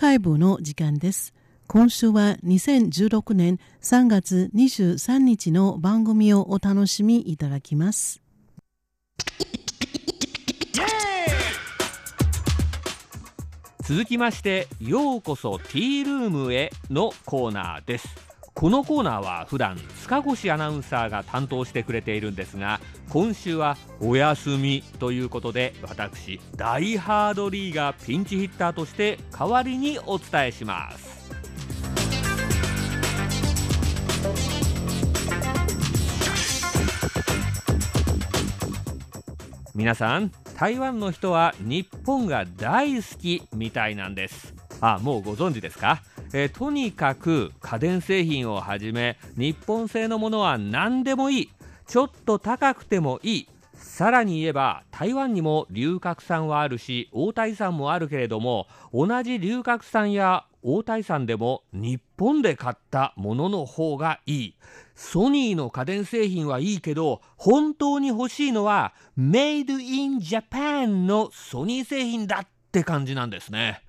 [0.00, 1.34] カイブの時間です。
[1.66, 8.22] 今週は2016年3月23日の番組をお楽しみいただきます。
[13.82, 18.08] 続きまして「ようこそティールームへ」のコーナーです
[18.60, 22.78] このコーナーは普段塚越アナウンサーが担当してくれているんですが
[23.08, 31.08] 今週はお休みということで私ダイハードリーがピンチヒッターとして代わりにお伝えします。
[39.74, 44.54] 皆さん台湾の人は日本が大好きみたいなんです。
[44.82, 46.02] あもうご存知ですか、
[46.32, 51.50] えー、とにかく家電製品をはじめ日本製のものは何でもいい。
[51.86, 53.48] ちょっと高くてもいい。
[53.74, 64.54] さらに言えば台湾にも龍角散はあるし大台山もあるけれども同じ龍角散や大台山でも日本で買ったものの方がいい。
[64.94, 73.82] ソニーの家電製品はいいけど本当に欲しいのはメイドインジャパンのソニー製品だって感じなんですね。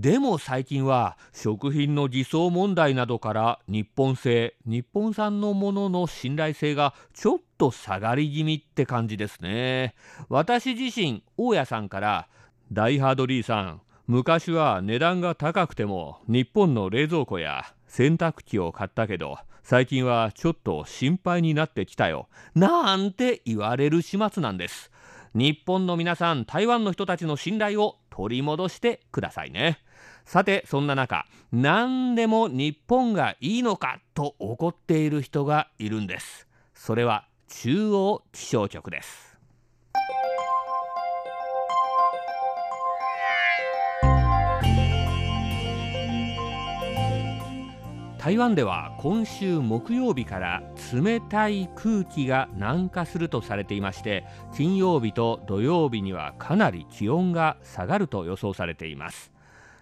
[0.00, 9.96] でも最近は食品の偽装問題などから日本製日本産のものの信頼性がちょっと下がり気味って感じですね。
[10.28, 12.28] 私自身大家さんから
[12.70, 24.92] ダイハードリーさん昔は値段が高くても日本の冷蔵庫や洗濯機を買ったけど最近はちょっと心配になってきたよなんて言われる始末なんです。
[25.34, 29.80] 日本の皆さん台湾の人たちの信頼を取り戻してくださいね。
[30.28, 36.46] さてそんな中何でも日本がいいのかと怒っている人がいるんです。
[36.74, 39.38] それは中央気象局です。
[48.18, 50.62] 台湾では今週木曜日から
[50.92, 59.37] 冷たい空気が南下するとされていまして金曜日と土曜日にはかなり気温が下がると予想されています。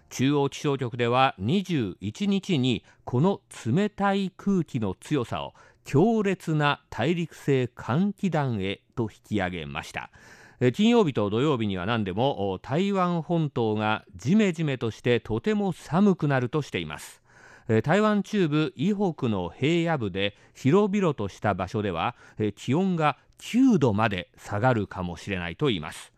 [0.09, 5.53] 中央気象局では21日にこの冷たい空気の強さを
[5.83, 10.09] 強烈な大陸性寒気団へと引き上げました。
[10.73, 17.21] 金曜日と土曜日には何でも台湾本島がジメジメとしてとても寒くなるとしています。
[17.83, 22.15] 台湾中部以北の平野部で広々とした場所では
[22.55, 26.11] 気温が9度まで下がるかもしれないと言います。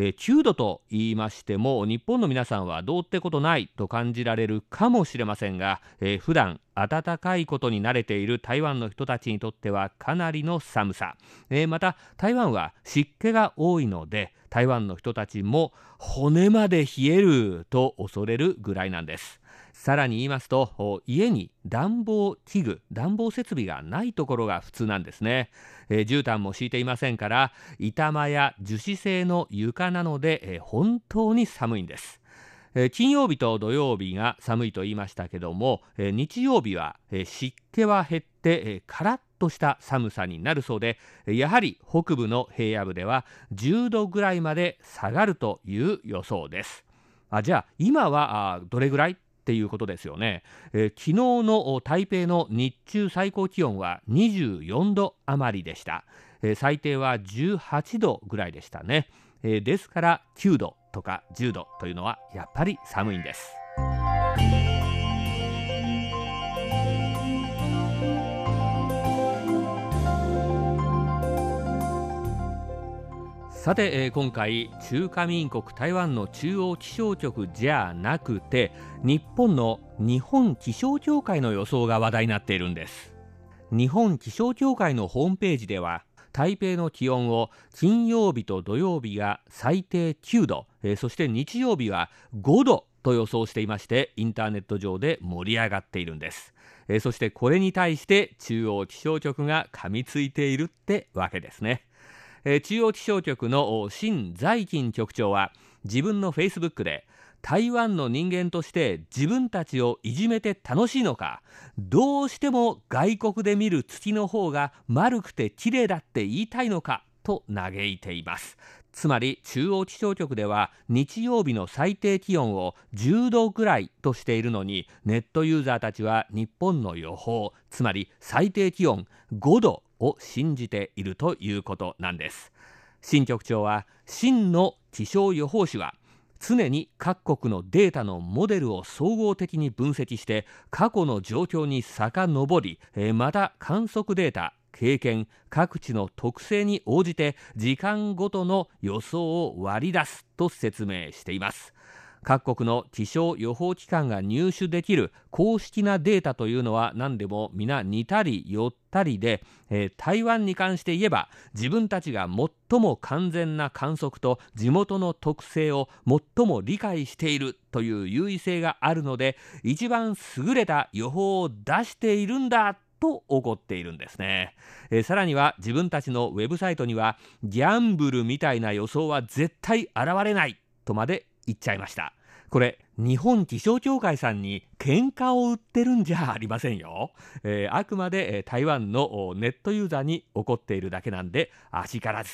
[0.00, 11.16] え9度と言いましても日本の皆さんはどうってことないと感じられるかもしれませんが、えー、普段暖かいことに慣れている台湾の人たちにとってはかなりの寒さ、
[11.50, 19.40] えー、また台湾は湿気が多いので台湾の人たちも骨まで冷えると恐れるぐらいなんです。
[19.78, 25.50] さらに言いますと家に暖房器具暖房設備がないところが普通なんですね、
[25.88, 32.20] えー、絨毯も敷いていませんから板間や樹脂製の床なので、えー、本当に寒いんです。
[32.74, 43.24] え金曜日と土曜日が寒いと言いましたけども、え日曜日は、え湿気は減って、えカラッとした寒さになるそうでやはり北部の平野部では
[43.54, 46.84] 10度ぐらいまで下がるという予想です。
[47.30, 49.16] あじゃあ今はあどれぐらい？
[49.48, 50.42] っていうことですよね、
[50.74, 56.04] えー、昨日の台北の日中最高気温は24度余りでした、
[56.42, 59.08] えー、最低は18度ぐらいでしたね、
[59.42, 63.54] えー、ですから9度とか10度というのはやっぱり寒いんです。
[73.58, 78.70] さて、えー、今回中華民国台湾の中央気象局じゃなくて
[79.02, 83.12] 日本の日本気象協会の予想が話題になっているんです。
[83.72, 96.54] 日本気象協会のホームページでは台北の気温を金曜日と土曜日が最低9度、えー、そして日曜日は5度と予想していましてインターネット上で盛り上がっているんです、
[96.86, 101.87] えー、そしてこれに対して中央気象局が噛みついているってわけですね。
[102.44, 105.52] え中央気象局の新在勤局長は
[105.84, 107.06] 自分のフェイスブックで
[107.42, 111.42] 台湾の人間として自分たちをいじめて楽しいのか
[111.78, 118.56] どうしても外国で見る月の方が丸くて綺麗だって言いたいのかと嘆いています。
[118.90, 132.52] つまり中央気象局では日曜日の最低気温を10度ぐらいとしているのにネットユーザーたちは日本の予報つまり最低気温5度を信じているということなんです。
[133.00, 135.94] 新局長は真の気象予報士は
[136.40, 142.78] 常に各国のデータのモデルを総合的に分析して過去の状況に遡り
[143.12, 151.74] また観測データ経験各地の特性に応じて時間ごとの予想を割り出すと説明しています。
[152.22, 162.28] 各国の気象予報機関が入手できる公式なデータというのは何でも皆似たり寄ったりで、えー、台湾に関して言えば自分たちが
[162.70, 165.88] 最も完全な観測と地元の特性を
[166.36, 174.54] 最も理解しているという優位性があるので一番優れた予報を出しているんだと怒っているんですね、
[174.90, 182.12] えー、さらには自分たちのウェブサイトにはギャンブルみたいな予想は絶対現れないとまで言っちゃいました。
[182.50, 187.10] これ日本気象協会さんに喧嘩を売ってるんじゃありませんよ、
[187.44, 192.30] えー、あくまで台湾のネットユーザーに怒っているだけなんであしからず、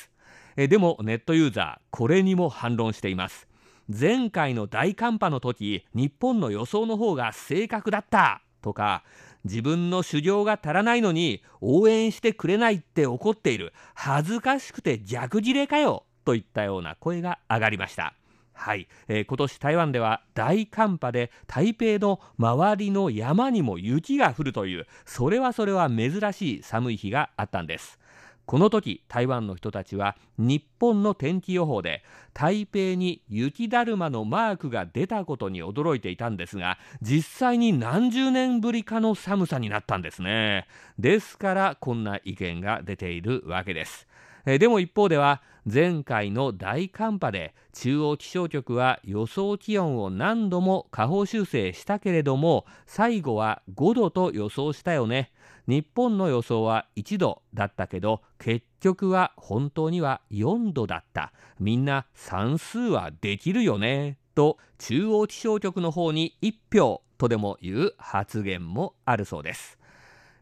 [0.55, 3.47] えー、でもネットユーザーこれにも反論しています。
[3.87, 8.41] 前回の大寒波の時日本の予想の方が正確だった。
[8.61, 9.03] とか
[9.43, 13.73] 自分の修行が足らないのに応援してくれないって怒っている。
[13.93, 16.05] 恥ずかしくて逆ギレかよ。
[16.23, 18.15] といったような声が上がりました。
[18.55, 27.99] はい、えー、今年台湾では大寒波で台北の周りの山にも雪が降るというそれはそれは珍しい寒い日があったんです。
[28.45, 32.03] この時台湾の人たちは日本の天気予報で
[32.33, 40.67] 台北に雪だるまのマークが出たことに驚いていたんですが実際に何十年ぶりかの寒さになったんですね。
[40.99, 44.07] ですからこんな意見が出ているわけです。
[44.45, 55.31] えでも一方では前回の大寒波で中央気象局は予想気温を何度も下方修正したけれども最後は5度と予想したよね。
[55.65, 61.33] 日本の予想は1度だったけど結局は本当には4度だった。
[61.59, 64.19] みんな算数はできるよね。
[64.35, 69.79] と中央気象局の方に1票とでもいう発言もあるそうです。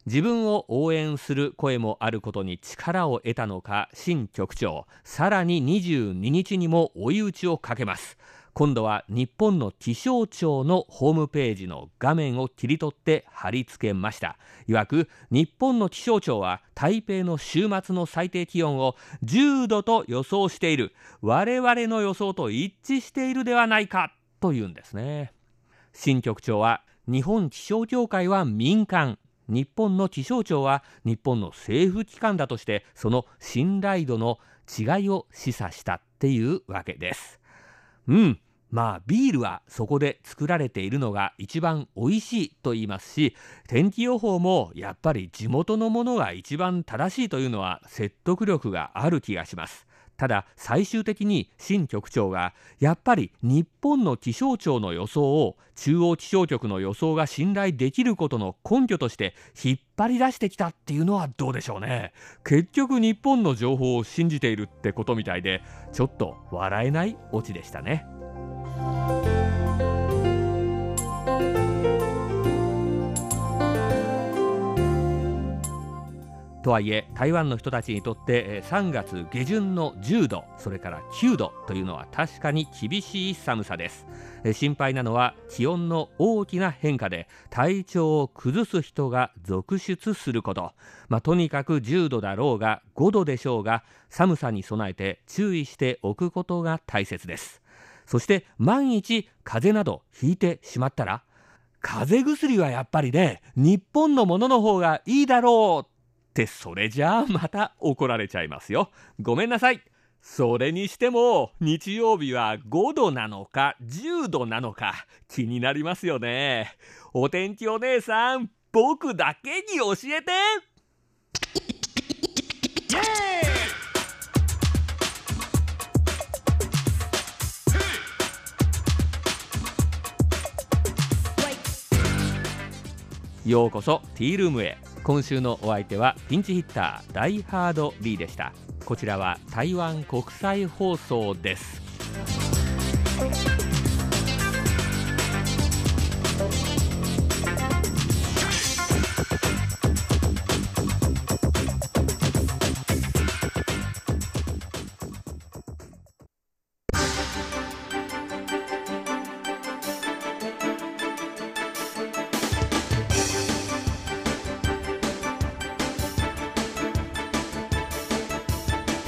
[0.05, 4.85] 自分を応援する声もあることに力を得たのか新局長。
[5.03, 8.17] さらに22日にも追い打ちをかけます。
[8.53, 14.38] 今度は日本の気象庁のホームページの画面を切り取って貼り付けました。
[14.67, 20.94] いわく日本の気象庁は台北の週末の最低気温を10度と予想している。
[21.21, 25.33] 我々の予想と一致しているではないかというんですね。
[25.94, 29.17] 新局長は日本気象協会は民間。
[29.47, 37.39] 日本の気象庁は日本の政府機関だとしてその信頼度の違いを示唆したっていうわけです。
[38.07, 38.39] うん。
[38.73, 43.35] まあビールはそこで作られているのが一番美味しいと言いますし
[43.67, 49.85] 天気予報もやっぱり地元のものが一番正しいというのは説得力がある気がします。
[50.18, 59.33] ただ最終的に新局長がやっぱり日本の気象庁の予想を中央気象局の予想が信頼できることの根拠として
[59.63, 62.13] 引っ張り出してきたっていうのはどうでしょうね
[62.44, 65.62] 結局日本の情報を信じているってことみたいで
[65.92, 68.06] ちょっと笑えないオチでしたね。
[76.63, 84.07] とはいえ台湾の人たちにとって3月下旬の10度それから9度というのは確かに厳しい寒さです。
[84.54, 90.72] 心配なのは気温の大きな変化で体調を崩す人が続出すること、
[91.10, 97.62] まあ、とにかく10度だろうが5度でしょうが寒さに備えて注意しておくことが大切です。
[98.05, 101.24] そして万一風邪などひいてしまったら
[101.82, 105.92] 風邪薬はやっぱりね日本のものの方がいいだろう
[106.33, 108.89] ってそれじゃあまた怒られちゃいますよ。
[109.21, 109.81] ごめんなさい。
[110.19, 116.75] それにしても日曜日は5度なのか10度なのか気になりますよね。
[117.13, 120.31] お天気お姉さん、僕だけに教えて
[133.45, 138.53] ようこそティールームへ今週のお相手はピンチヒッターダイハード・ B でした。
[138.86, 143.52] こちらは台湾国際放送です。